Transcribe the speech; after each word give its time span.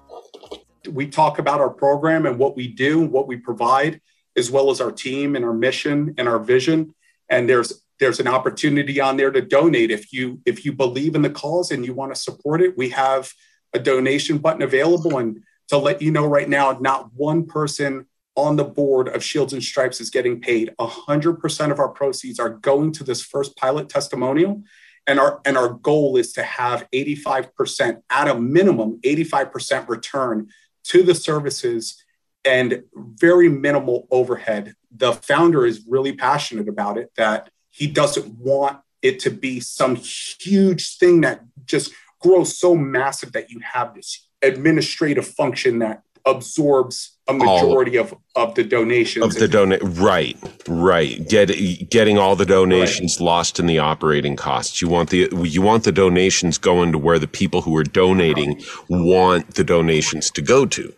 We 0.91 1.06
talk 1.06 1.39
about 1.39 1.61
our 1.61 1.69
program 1.69 2.25
and 2.27 2.39
what 2.39 2.56
we 2.56 2.69
do, 2.69 3.01
what 3.01 3.29
we 3.29 3.37
provide, 3.37 4.01
as 4.37 4.51
well 4.51 4.70
as 4.70 4.80
our 4.80 4.91
team 4.91 5.37
and 5.37 5.45
our 5.45 5.53
mission 5.53 6.15
and 6.16 6.27
our 6.27 6.39
vision. 6.39 6.95
And 7.29 7.47
there's 7.48 7.84
there's 7.98 8.19
an 8.19 8.29
opportunity 8.29 8.98
on 9.01 9.19
there 9.19 9.31
to 9.31 9.42
donate 9.42 9.91
if 9.91 10.11
you 10.12 10.41
if 10.47 10.65
you 10.65 10.73
believe 10.73 11.15
in 11.15 11.20
the 11.23 11.31
cause 11.31 11.70
and 11.70 11.84
you 11.84 11.92
want 11.92 12.15
to 12.15 12.20
support 12.20 12.62
it. 12.62 12.78
We 12.78 12.89
have 12.91 13.33
a 13.75 13.78
donation 13.78 14.39
button 14.39 14.62
available 14.62 15.19
and 15.19 15.42
to 15.69 15.78
let 15.78 16.03
you 16.03 16.11
know 16.11 16.27
right 16.27 16.48
now, 16.48 16.77
not 16.81 17.11
one 17.14 17.47
person 17.47 18.06
on 18.36 18.56
the 18.56 18.64
board 18.64 19.09
of 19.09 19.25
Shields 19.25 19.53
and 19.53 19.62
Stripes 19.62 20.00
is 20.00 20.11
getting 20.11 20.41
paid. 20.41 20.73
100% 20.78 21.70
of 21.70 21.78
our 21.78 21.89
proceeds 21.89 22.39
are 22.39 22.50
going 22.50 22.92
to 22.92 23.05
this 23.05 23.23
first 23.23 23.56
pilot 23.56 23.89
testimonial. 23.89 24.62
And 25.06 25.19
our, 25.19 25.41
and 25.45 25.56
our 25.56 25.70
goal 25.70 26.17
is 26.17 26.33
to 26.34 26.42
have 26.42 26.86
85% 26.95 28.03
at 28.11 28.28
a 28.28 28.39
minimum, 28.39 29.01
85% 29.05 29.89
return 29.89 30.48
to 30.84 31.03
the 31.03 31.14
services 31.14 32.03
and 32.45 32.84
very 32.95 33.48
minimal 33.48 34.06
overhead. 34.11 34.75
The 34.95 35.12
founder 35.12 35.67
is 35.67 35.84
really 35.89 36.12
passionate 36.12 36.69
about 36.69 36.98
it, 36.98 37.11
that 37.17 37.51
he 37.70 37.86
doesn't 37.86 38.39
want 38.39 38.81
it 39.03 39.19
to 39.20 39.31
be 39.31 39.61
some 39.61 39.97
huge 39.97 40.98
thing 40.98 41.23
that 41.23 41.42
just 41.64 41.92
grows 42.20 42.56
so 42.56 42.77
massive 42.77 43.33
that 43.33 43.51
you 43.51 43.61
have 43.61 43.95
this 43.95 44.28
administrative 44.42 45.27
function 45.27 45.78
that 45.81 46.03
absorbs 46.27 47.19
a 47.31 47.39
majority 47.39 47.97
of, 47.97 48.14
of 48.36 48.55
the 48.55 48.64
donations. 48.64 49.25
of 49.25 49.34
the 49.34 49.48
donate 49.48 49.81
right 49.83 50.36
right 50.69 51.28
get 51.28 51.47
getting 51.91 52.19
all 52.19 52.36
the 52.36 52.47
donations 52.47 53.20
lost 53.20 53.59
in 53.59 53.67
the 53.67 53.78
operating 53.78 54.36
costs 54.36 54.81
you 54.81 54.89
want 54.89 55.11
the 55.11 55.28
you 55.42 55.62
want 55.62 55.84
the 55.84 55.92
donations 55.92 56.58
going 56.58 56.92
to 56.92 56.98
where 56.98 57.19
the 57.19 57.28
people 57.28 57.62
who 57.62 57.77
are 57.77 57.84
donating 57.84 58.61
want 58.89 59.55
the 59.55 59.64
donations 59.64 60.31
to 60.31 60.42
go 60.42 60.67
to 60.67 60.92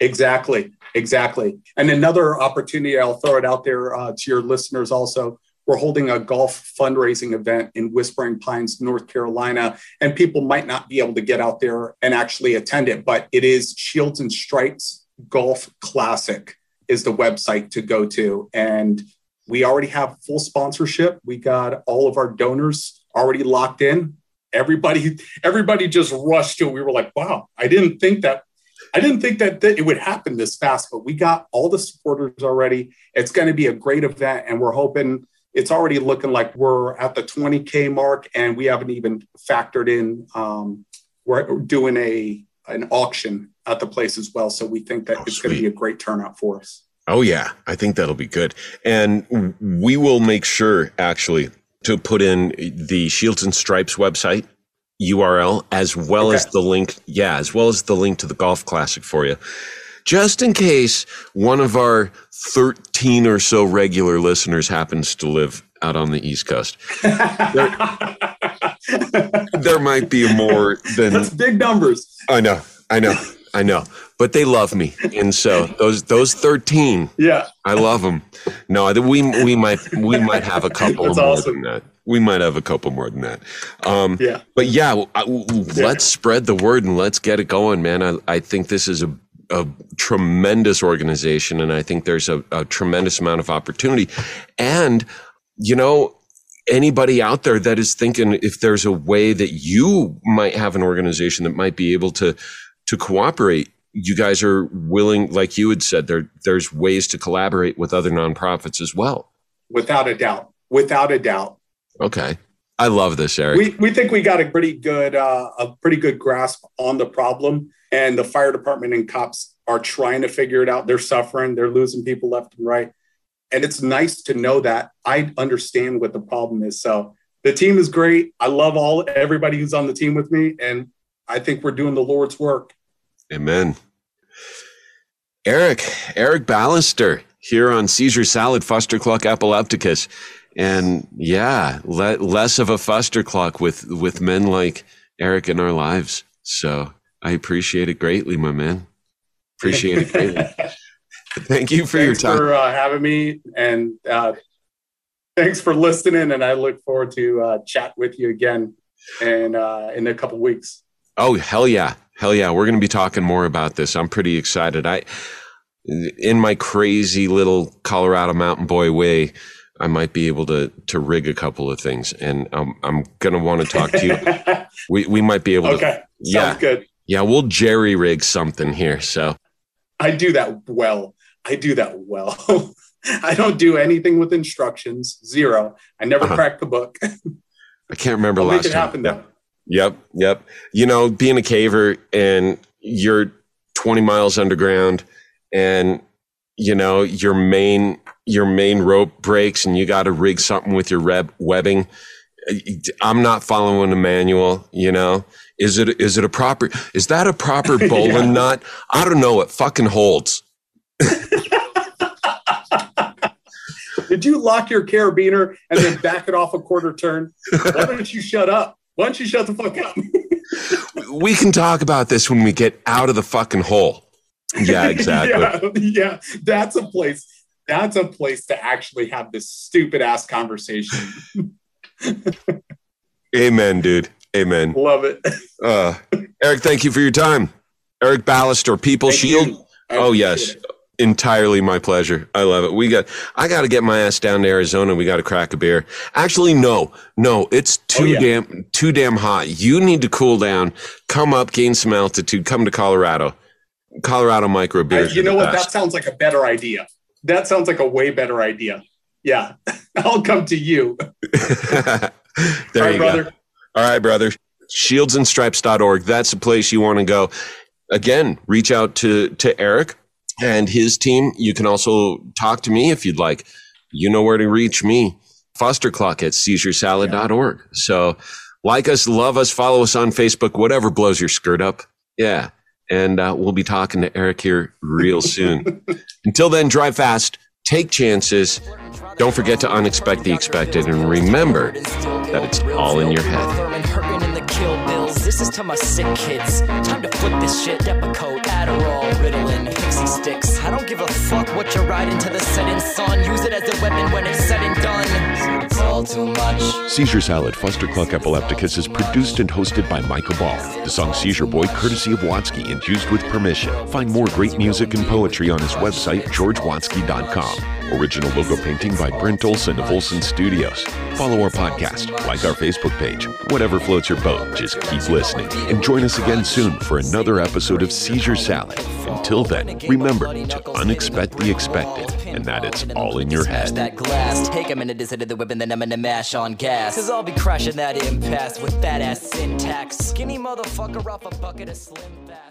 Exactly, 0.00 0.72
exactly. 0.94 1.58
And 1.76 1.90
another 1.90 2.40
opportunity, 2.40 2.98
I'll 2.98 3.14
throw 3.14 3.36
it 3.36 3.44
out 3.44 3.64
there 3.64 3.94
uh, 3.94 4.12
to 4.16 4.30
your 4.30 4.42
listeners 4.42 4.90
also. 4.90 5.40
We're 5.66 5.78
holding 5.78 6.10
a 6.10 6.20
golf 6.20 6.72
fundraising 6.78 7.32
event 7.32 7.72
in 7.74 7.92
Whispering 7.92 8.38
Pines, 8.38 8.80
North 8.80 9.08
Carolina, 9.08 9.78
and 10.00 10.14
people 10.14 10.42
might 10.42 10.66
not 10.66 10.88
be 10.88 11.00
able 11.00 11.14
to 11.14 11.20
get 11.20 11.40
out 11.40 11.60
there 11.60 11.94
and 12.02 12.14
actually 12.14 12.54
attend 12.54 12.88
it, 12.88 13.04
but 13.04 13.26
it 13.32 13.42
is 13.42 13.74
Shields 13.76 14.20
and 14.20 14.30
Stripes 14.30 15.05
Golf 15.28 15.70
Classic 15.80 16.56
is 16.88 17.04
the 17.04 17.12
website 17.12 17.70
to 17.70 17.82
go 17.82 18.06
to. 18.06 18.48
And 18.52 19.02
we 19.48 19.64
already 19.64 19.88
have 19.88 20.16
full 20.26 20.38
sponsorship. 20.38 21.20
We 21.24 21.36
got 21.36 21.82
all 21.86 22.08
of 22.08 22.16
our 22.16 22.30
donors 22.30 23.04
already 23.14 23.42
locked 23.42 23.80
in. 23.80 24.16
Everybody, 24.52 25.18
everybody 25.42 25.88
just 25.88 26.12
rushed 26.16 26.58
to. 26.58 26.68
We 26.68 26.82
were 26.82 26.92
like, 26.92 27.12
wow, 27.14 27.48
I 27.56 27.68
didn't 27.68 27.98
think 27.98 28.22
that 28.22 28.42
I 28.94 29.00
didn't 29.00 29.20
think 29.20 29.38
that, 29.38 29.60
that 29.60 29.78
it 29.78 29.82
would 29.82 29.98
happen 29.98 30.36
this 30.36 30.56
fast, 30.56 30.88
but 30.90 31.04
we 31.04 31.14
got 31.14 31.46
all 31.52 31.68
the 31.68 31.78
supporters 31.78 32.42
already. 32.42 32.94
It's 33.14 33.32
going 33.32 33.48
to 33.48 33.54
be 33.54 33.66
a 33.66 33.72
great 33.72 34.04
event, 34.04 34.46
and 34.48 34.60
we're 34.60 34.72
hoping 34.72 35.26
it's 35.54 35.70
already 35.70 35.98
looking 35.98 36.32
like 36.32 36.54
we're 36.54 36.96
at 36.96 37.14
the 37.14 37.22
20k 37.22 37.92
mark, 37.92 38.28
and 38.34 38.56
we 38.56 38.66
haven't 38.66 38.90
even 38.90 39.26
factored 39.50 39.88
in. 39.88 40.26
Um, 40.34 40.84
we're 41.24 41.58
doing 41.60 41.96
a 41.96 42.44
an 42.68 42.88
auction 42.90 43.50
at 43.66 43.80
the 43.80 43.86
place 43.86 44.18
as 44.18 44.30
well, 44.34 44.50
so 44.50 44.66
we 44.66 44.80
think 44.80 45.06
that 45.06 45.18
Oh, 45.18 45.24
it's 45.26 45.40
going 45.40 45.54
to 45.54 45.60
be 45.60 45.66
a 45.66 45.70
great 45.72 45.98
turnout 45.98 46.38
for 46.38 46.58
us. 46.60 46.82
oh 47.08 47.22
yeah. 47.22 47.52
I 47.66 47.76
think 47.76 47.96
that'll 47.96 48.14
be 48.14 48.26
good. 48.26 48.54
And 48.84 49.26
we 49.60 49.96
will 49.96 50.20
make 50.20 50.44
sure 50.44 50.92
actually 50.98 51.50
to 51.84 51.96
put 51.96 52.20
in 52.22 52.52
the 52.88 53.08
shields 53.08 53.42
and 53.44 53.54
stripes 53.54 53.94
website 53.96 54.46
url 55.02 55.62
as 55.72 55.94
well 55.96 56.32
as 56.32 56.46
the 56.46 56.60
link. 56.60 56.96
Yeah 57.06 57.36
as 57.36 57.52
well 57.54 57.68
as 57.68 57.82
the 57.82 57.94
link 57.94 58.18
to 58.18 58.26
the 58.26 58.34
golf 58.34 58.64
classic 58.64 59.04
for 59.04 59.26
you 59.26 59.36
just 60.06 60.40
in 60.40 60.52
case 60.54 61.04
one 61.34 61.60
of 61.60 61.76
our 61.76 62.10
13 62.32 63.26
or 63.26 63.38
so 63.38 63.64
regular 63.64 64.18
listeners 64.20 64.68
happens 64.68 65.14
to 65.16 65.28
live 65.28 65.62
out 65.82 65.96
on 65.96 66.10
the 66.10 66.26
east 66.26 66.46
coast 66.46 66.78
there 69.60 69.78
might 69.78 70.08
be 70.08 70.32
more 70.34 70.78
than 70.96 71.12
That's 71.12 71.30
big 71.30 71.58
numbers. 71.58 72.16
i 72.30 72.40
know 72.40 72.60
i 72.88 72.98
know 73.00 73.14
i 73.52 73.62
know 73.62 73.84
but 74.18 74.32
they 74.32 74.44
love 74.46 74.74
me 74.74 74.94
and 75.14 75.34
so 75.34 75.66
those 75.78 76.02
those 76.04 76.32
13 76.34 77.10
Yeah, 77.18 77.48
i 77.64 77.74
love 77.74 78.02
them 78.02 78.22
no 78.68 78.90
we 78.94 79.22
we 79.44 79.54
might 79.56 79.80
we 79.98 80.18
might 80.18 80.44
have 80.44 80.64
a 80.64 80.70
couple 80.70 81.04
That's 81.06 81.16
more 81.18 81.26
awesome. 81.26 81.54
than 81.54 81.62
that 81.62 81.82
we 82.06 82.20
might 82.20 82.40
have 82.40 82.56
a 82.56 82.62
couple 82.62 82.90
more 82.92 83.10
than 83.10 83.20
that 83.22 83.40
um 83.84 84.16
yeah. 84.20 84.40
but 84.54 84.66
yeah, 84.66 85.04
I- 85.14 85.24
let's 85.24 86.04
spread 86.04 86.46
the 86.46 86.54
word 86.54 86.84
and 86.84 86.96
let's 86.96 87.18
get 87.18 87.40
it 87.40 87.44
going, 87.48 87.82
man. 87.82 88.00
I, 88.02 88.16
I 88.28 88.38
think 88.40 88.68
this 88.68 88.86
is 88.86 89.02
a, 89.02 89.12
a 89.50 89.66
tremendous 89.96 90.82
organization, 90.82 91.60
and 91.60 91.72
I 91.72 91.82
think 91.82 92.04
there's 92.04 92.28
a, 92.28 92.44
a 92.52 92.64
tremendous 92.64 93.20
amount 93.20 93.40
of 93.40 93.50
opportunity. 93.50 94.08
And, 94.58 95.04
you 95.56 95.76
know, 95.76 96.16
anybody 96.68 97.22
out 97.22 97.44
there 97.44 97.58
that 97.60 97.78
is 97.78 97.94
thinking 97.94 98.34
if 98.42 98.60
there's 98.60 98.84
a 98.84 98.92
way 98.92 99.32
that 99.32 99.52
you 99.52 100.20
might 100.24 100.54
have 100.54 100.74
an 100.74 100.82
organization 100.82 101.44
that 101.44 101.54
might 101.54 101.76
be 101.76 101.92
able 101.92 102.10
to 102.12 102.34
to 102.86 102.96
cooperate, 102.96 103.68
you 103.92 104.14
guys 104.14 104.42
are 104.42 104.66
willing, 104.66 105.32
like 105.32 105.58
you 105.58 105.70
had 105.70 105.82
said, 105.82 106.06
there 106.06 106.30
there's 106.44 106.72
ways 106.72 107.06
to 107.08 107.18
collaborate 107.18 107.78
with 107.78 107.92
other 107.92 108.10
nonprofits 108.10 108.80
as 108.80 108.94
well. 108.94 109.32
Without 109.70 110.08
a 110.08 110.14
doubt. 110.14 110.52
Without 110.70 111.10
a 111.10 111.18
doubt. 111.18 111.58
Okay. 112.00 112.38
I 112.78 112.88
love 112.88 113.16
this, 113.16 113.38
Eric. 113.38 113.58
we, 113.58 113.70
we 113.78 113.90
think 113.90 114.12
we 114.12 114.20
got 114.22 114.40
a 114.40 114.50
pretty 114.50 114.74
good 114.74 115.14
uh, 115.14 115.50
a 115.58 115.76
pretty 115.76 115.96
good 115.96 116.18
grasp 116.18 116.64
on 116.78 116.98
the 116.98 117.06
problem 117.06 117.70
and 117.90 118.18
the 118.18 118.24
fire 118.24 118.52
department 118.52 118.92
and 118.92 119.08
cops 119.08 119.54
are 119.66 119.78
trying 119.78 120.22
to 120.22 120.28
figure 120.28 120.62
it 120.62 120.68
out. 120.68 120.86
They're 120.86 120.98
suffering. 120.98 121.54
They're 121.54 121.70
losing 121.70 122.04
people 122.04 122.30
left 122.30 122.54
and 122.58 122.66
right. 122.66 122.92
And 123.50 123.64
it's 123.64 123.80
nice 123.80 124.22
to 124.24 124.34
know 124.34 124.60
that. 124.60 124.90
I 125.04 125.32
understand 125.38 126.00
what 126.00 126.12
the 126.12 126.20
problem 126.20 126.62
is. 126.62 126.80
So 126.80 127.14
the 127.44 127.52
team 127.52 127.78
is 127.78 127.88
great. 127.88 128.34
I 128.40 128.48
love 128.48 128.76
all 128.76 129.04
everybody 129.08 129.58
who's 129.58 129.72
on 129.72 129.86
the 129.86 129.92
team 129.92 130.14
with 130.14 130.30
me 130.30 130.56
and 130.60 130.88
i 131.28 131.38
think 131.38 131.64
we're 131.64 131.72
doing 131.72 131.94
the 131.94 132.02
lord's 132.02 132.38
work. 132.38 132.74
Amen. 133.32 133.76
Eric, 135.44 135.84
Eric 136.16 136.46
Ballister 136.46 137.22
here 137.38 137.70
on 137.70 137.86
Seizure 137.86 138.24
Salad, 138.24 138.62
Fustercluck 138.62 139.24
epilepticus. 139.24 140.08
And 140.56 141.06
yeah, 141.16 141.80
le- 141.84 142.16
less 142.16 142.58
of 142.58 142.70
a 142.70 142.76
fustercluck 142.76 143.60
with, 143.60 143.86
with 143.86 144.20
men 144.20 144.46
like 144.46 144.84
Eric 145.20 145.48
in 145.48 145.60
our 145.60 145.72
lives. 145.72 146.24
So 146.42 146.92
I 147.22 147.32
appreciate 147.32 147.88
it 147.88 147.98
greatly, 147.98 148.36
my 148.36 148.52
man. 148.52 148.86
Appreciate 149.58 149.98
it 149.98 150.12
greatly. 150.12 150.46
Thank 151.40 151.70
you 151.70 151.84
for 151.84 151.98
thanks 151.98 152.22
your 152.22 152.30
time. 152.32 152.38
for 152.38 152.54
uh, 152.54 152.70
having 152.72 153.02
me 153.02 153.40
and 153.54 153.92
uh, 154.08 154.32
thanks 155.36 155.60
for 155.60 155.74
listening 155.74 156.32
and 156.32 156.42
i 156.42 156.54
look 156.54 156.80
forward 156.82 157.10
to 157.10 157.42
uh, 157.42 157.58
chat 157.66 157.92
with 157.98 158.18
you 158.18 158.30
again 158.30 158.72
and 159.20 159.54
uh, 159.54 159.90
in 159.94 160.06
a 160.06 160.14
couple 160.14 160.38
weeks 160.38 160.82
Oh, 161.18 161.34
hell 161.38 161.66
yeah. 161.66 161.94
Hell 162.18 162.34
yeah. 162.34 162.50
We're 162.50 162.66
going 162.66 162.74
to 162.74 162.80
be 162.80 162.88
talking 162.88 163.22
more 163.24 163.44
about 163.46 163.76
this. 163.76 163.96
I'm 163.96 164.08
pretty 164.08 164.36
excited. 164.36 164.86
I, 164.86 165.02
in 165.86 166.40
my 166.40 166.54
crazy 166.54 167.28
little 167.28 167.74
Colorado 167.84 168.34
mountain 168.34 168.66
boy 168.66 168.92
way, 168.92 169.32
I 169.80 169.86
might 169.86 170.12
be 170.12 170.26
able 170.28 170.46
to, 170.46 170.68
to 170.88 170.98
rig 170.98 171.28
a 171.28 171.34
couple 171.34 171.70
of 171.70 171.78
things 171.80 172.12
and 172.14 172.48
um, 172.52 172.76
I'm 172.82 173.04
going 173.18 173.32
to 173.34 173.38
want 173.38 173.60
to 173.62 173.66
talk 173.66 173.90
to 173.92 174.06
you. 174.06 174.66
We, 174.88 175.06
we 175.06 175.20
might 175.20 175.42
be 175.42 175.54
able 175.56 175.70
to, 175.70 175.74
okay. 175.76 176.00
Sounds 176.22 176.32
Yeah. 176.34 176.58
good. 176.58 176.86
yeah, 177.06 177.22
we'll 177.22 177.42
jerry 177.42 177.96
rig 177.96 178.22
something 178.22 178.72
here. 178.72 179.00
So 179.00 179.36
I 179.98 180.10
do 180.12 180.32
that 180.34 180.68
well. 180.68 181.14
I 181.44 181.56
do 181.56 181.74
that 181.74 181.98
well. 181.98 182.36
I 183.22 183.34
don't 183.34 183.58
do 183.58 183.76
anything 183.78 184.18
with 184.18 184.32
instructions. 184.32 185.18
Zero. 185.24 185.74
I 186.00 186.04
never 186.04 186.24
Uh-huh. 186.24 186.34
crack 186.36 186.60
the 186.60 186.66
book. 186.66 186.98
I 187.02 187.94
can't 187.96 188.16
remember 188.16 188.42
I'll 188.42 188.46
last 188.48 188.58
make 188.64 188.66
it 188.66 188.72
time. 188.74 188.82
happen 188.82 189.02
though. 189.02 189.24
Yep, 189.68 189.96
yep. 190.14 190.42
You 190.72 190.86
know, 190.86 191.10
being 191.10 191.36
a 191.38 191.42
caver 191.42 191.98
and 192.12 192.58
you're 192.80 193.32
20 193.74 194.00
miles 194.02 194.38
underground 194.38 195.02
and 195.52 196.00
you 196.58 196.74
know, 196.74 197.02
your 197.02 197.34
main 197.34 197.98
your 198.26 198.44
main 198.44 198.80
rope 198.80 199.22
breaks 199.22 199.64
and 199.64 199.78
you 199.78 199.86
got 199.86 200.02
to 200.02 200.12
rig 200.12 200.40
something 200.40 200.74
with 200.74 200.90
your 200.90 201.00
reb- 201.00 201.32
webbing. 201.38 201.86
I'm 203.00 203.22
not 203.22 203.42
following 203.42 203.92
a 203.92 203.96
manual, 203.96 204.68
you 204.72 204.92
know. 204.92 205.24
Is 205.58 205.78
it 205.78 206.00
is 206.00 206.18
it 206.18 206.24
a 206.24 206.28
proper 206.28 206.68
is 206.94 207.06
that 207.06 207.26
a 207.26 207.32
proper 207.32 207.78
bowline 207.88 208.26
yeah. 208.26 208.32
nut? 208.32 208.62
I 208.90 209.04
don't 209.04 209.20
know. 209.20 209.40
It 209.40 209.50
fucking 209.50 209.86
holds. 209.86 210.42
Did 214.08 214.24
you 214.24 214.38
lock 214.38 214.70
your 214.70 214.86
carabiner 214.86 215.56
and 215.70 215.80
then 215.80 216.00
back 216.00 216.28
it 216.28 216.34
off 216.34 216.54
a 216.54 216.60
quarter 216.60 216.92
turn? 216.92 217.32
Why 217.50 217.86
don't 217.86 218.12
you 218.12 218.20
shut 218.20 218.48
up? 218.48 218.78
Why 218.94 219.06
don't 219.06 219.18
you 219.20 219.26
shut 219.26 219.46
the 219.46 219.54
fuck 219.54 219.76
up? 219.78 219.96
we 221.12 221.34
can 221.34 221.52
talk 221.52 221.82
about 221.82 222.08
this 222.08 222.30
when 222.30 222.42
we 222.42 222.52
get 222.52 222.80
out 222.86 223.08
of 223.08 223.14
the 223.14 223.22
fucking 223.22 223.62
hole. 223.62 224.08
Yeah, 224.58 224.88
exactly. 224.88 225.38
yeah, 225.38 225.58
yeah, 225.74 226.20
that's 226.42 226.76
a 226.76 226.86
place. 226.86 227.26
That's 227.68 227.96
a 227.96 228.04
place 228.04 228.46
to 228.46 228.64
actually 228.64 229.08
have 229.10 229.32
this 229.32 229.48
stupid 229.48 230.00
ass 230.00 230.26
conversation. 230.26 231.58
Amen, 233.36 233.80
dude. 233.80 234.08
Amen. 234.36 234.72
Love 234.72 235.04
it. 235.04 235.20
Uh, 235.62 235.94
Eric, 236.42 236.60
thank 236.60 236.84
you 236.84 236.92
for 236.92 237.00
your 237.00 237.10
time. 237.10 237.52
Eric 238.02 238.24
Ballister, 238.24 238.80
People 238.80 239.10
thank 239.10 239.20
Shield. 239.20 239.66
Oh 239.90 240.12
yes, 240.12 240.50
it. 240.50 240.64
entirely 240.98 241.60
my 241.60 241.78
pleasure. 241.78 242.28
I 242.34 242.42
love 242.42 242.64
it. 242.64 242.72
We 242.74 242.88
got. 242.88 243.06
I 243.36 243.48
got 243.48 243.62
to 243.62 243.68
get 243.68 243.82
my 243.82 244.00
ass 244.00 244.18
down 244.18 244.42
to 244.42 244.48
Arizona. 244.48 244.94
We 244.94 245.04
got 245.04 245.16
to 245.16 245.22
crack 245.22 245.52
a 245.54 245.56
beer. 245.56 245.86
Actually, 246.14 246.54
no, 246.54 246.92
no, 247.16 247.48
it's 247.50 247.78
too 247.78 248.02
oh, 248.02 248.06
yeah. 248.06 248.20
damn 248.20 248.66
too 248.72 248.92
damn 248.92 249.16
hot. 249.16 249.48
You 249.48 249.80
need 249.80 250.02
to 250.02 250.08
cool 250.08 250.38
down. 250.38 250.72
Come 251.08 251.32
up, 251.32 251.52
gain 251.52 251.74
some 251.74 251.92
altitude. 251.92 252.44
Come 252.44 252.64
to 252.64 252.70
Colorado. 252.70 253.34
Colorado 254.02 254.48
micro 254.48 254.84
beer. 254.84 255.06
Uh, 255.06 255.08
you 255.08 255.22
know 255.22 255.34
what? 255.34 255.52
Best. 255.52 255.66
That 255.66 255.72
sounds 255.72 255.94
like 255.94 256.06
a 256.06 256.12
better 256.12 256.44
idea. 256.44 256.86
That 257.26 257.46
sounds 257.46 257.68
like 257.68 257.78
a 257.78 257.86
way 257.86 258.10
better 258.10 258.40
idea. 258.40 258.82
Yeah, 259.22 259.54
I'll 259.96 260.22
come 260.22 260.44
to 260.46 260.56
you. 260.56 260.96
there 261.32 262.10
All 262.76 262.90
you 262.90 262.98
brother. 262.98 263.24
go. 263.24 263.30
All 263.74 263.88
right, 263.90 263.98
brother. 263.98 264.30
Shieldsandstripes.org. 264.74 266.02
That's 266.02 266.30
the 266.30 266.36
place 266.38 266.72
you 266.72 266.80
want 266.80 266.98
to 266.98 267.04
go. 267.04 267.30
Again, 267.90 268.38
reach 268.46 268.70
out 268.70 268.94
to 268.96 269.30
to 269.30 269.58
Eric 269.60 269.96
and 270.42 270.68
his 270.68 270.98
team. 270.98 271.32
You 271.36 271.54
can 271.54 271.66
also 271.66 272.18
talk 272.38 272.62
to 272.62 272.70
me 272.70 272.90
if 272.90 273.04
you'd 273.06 273.18
like. 273.18 273.46
You 273.92 274.10
know 274.10 274.22
where 274.22 274.36
to 274.38 274.48
reach 274.48 274.82
me. 274.84 275.16
Fustercluck 275.58 276.22
at 276.22 276.32
seizuresalad.org. 276.32 277.60
So 277.72 278.16
like 278.62 278.88
us, 278.88 279.08
love 279.08 279.36
us, 279.36 279.50
follow 279.50 279.82
us 279.82 279.96
on 279.96 280.10
Facebook, 280.10 280.58
whatever 280.58 280.90
blows 280.90 281.20
your 281.20 281.28
skirt 281.28 281.62
up. 281.62 281.82
Yeah. 282.18 282.50
And 282.90 283.18
uh, 283.18 283.34
we'll 283.36 283.52
be 283.52 283.64
talking 283.64 284.00
to 284.02 284.16
Eric 284.16 284.40
here 284.40 284.74
real 284.80 285.20
soon. 285.20 285.82
Until 286.24 286.48
then, 286.48 286.68
drive 286.68 286.96
fast, 286.96 287.38
take 287.64 287.90
chances. 287.90 288.60
Don't 289.16 289.34
forget 289.34 289.60
to 289.60 289.68
unexpect 289.68 290.22
the 290.22 290.32
expected 290.32 290.86
and 290.86 291.08
remember 291.08 291.72
that 291.72 292.44
it's 292.44 292.60
all 292.60 293.00
in 293.00 293.10
your 293.10 293.22
head. 293.22 293.76
This 295.26 295.40
is 295.40 295.50
to 295.56 295.64
my 295.64 295.74
sick 295.74 296.06
kids. 296.14 296.60
Time 296.60 297.02
to 297.02 297.08
flip 297.08 297.40
this 297.40 297.64
shit. 297.64 297.80
Depakote, 297.80 298.44
Adderall, 298.44 299.10
Ritalin, 299.14 299.66
Pixie 299.66 300.06
sticks. 300.06 300.60
I 300.60 300.70
don't 300.70 300.86
give 300.86 301.00
a 301.00 301.06
fuck 301.08 301.48
what 301.56 301.74
you're 301.74 301.84
riding 301.84 302.16
to 302.18 302.30
the 302.30 302.38
setting 302.38 302.78
sun. 302.78 303.24
Use 303.24 303.44
it 303.44 303.52
as 303.52 303.64
a 303.64 303.82
weapon 303.82 304.12
when 304.12 304.24
it's 304.24 304.44
said 304.44 304.62
much. 306.14 306.90
Seizure 306.90 307.20
Salad, 307.20 307.54
Fustercluck 307.54 308.12
Epilepticus 308.12 308.78
is 308.78 308.86
produced 308.86 309.40
and 309.40 309.50
hosted 309.50 309.88
by 309.88 310.00
Michael 310.02 310.36
Ball. 310.36 310.56
The 310.84 310.90
song 310.90 311.12
Seizure 311.14 311.46
Boy, 311.46 311.66
courtesy 311.68 312.12
of 312.12 312.20
Watsky 312.20 312.70
and 312.70 312.86
used 312.86 313.10
with 313.10 313.22
permission. 313.24 313.72
Find 313.88 314.10
more 314.10 314.26
great 314.26 314.56
music 314.58 314.94
and 314.94 315.04
poetry 315.06 315.50
on 315.50 315.60
his 315.60 315.72
website, 315.72 316.22
georgewatsky.com. 316.24 317.85
Original 317.92 318.30
logo 318.34 318.56
painting 318.62 318.94
by 318.96 319.10
Brent 319.10 319.44
Olson 319.44 319.78
of 319.78 319.90
Olson 319.90 320.20
Studios. 320.20 320.82
Follow 321.14 321.40
our 321.42 321.50
podcast, 321.50 322.10
like 322.26 322.44
our 322.44 322.52
Facebook 322.54 322.96
page. 322.98 323.26
Whatever 323.50 323.78
floats 323.78 324.08
your 324.08 324.20
boat, 324.22 324.56
just 324.56 324.80
keep 324.82 325.08
listening. 325.08 325.48
And 325.70 325.82
join 325.82 326.02
us 326.02 326.18
again 326.18 326.44
soon 326.44 326.78
for 326.80 326.98
another 326.98 327.40
episode 327.40 327.82
of 327.82 327.92
Seizure 327.92 328.34
Salad. 328.36 328.78
Until 329.06 329.44
then, 329.44 329.78
remember 329.88 330.26
to 330.32 330.58
unexpect 330.74 331.38
the 331.38 331.50
expected 331.50 332.10
and 332.26 332.44
that 332.44 332.64
it's 332.64 332.84
all 332.96 333.18
in 333.18 333.30
your 333.30 333.44
head. 333.44 333.74
That 333.76 333.96
glass, 333.96 334.48
take 334.48 334.70
a 334.70 334.76
minute 334.76 334.98
to 334.98 335.06
sit 335.06 335.22
at 335.22 335.28
the 335.28 335.36
whip 335.36 335.50
and 335.50 335.60
then 335.60 335.70
I'm 335.70 335.78
gonna 335.78 335.96
mash 335.96 336.34
on 336.34 336.54
gas. 336.54 336.96
Cause 336.96 337.08
I'll 337.08 337.22
be 337.22 337.32
crashing 337.32 337.76
that 337.76 338.04
impasse 338.04 338.60
with 338.60 338.80
that 338.82 339.00
ass 339.00 339.20
syntax. 339.20 339.96
Skinny 339.96 340.38
motherfucker 340.38 341.06
off 341.06 341.24
a 341.24 341.34
bucket 341.38 341.68
of 341.68 341.76
slim 341.76 342.02
fast. 342.26 342.45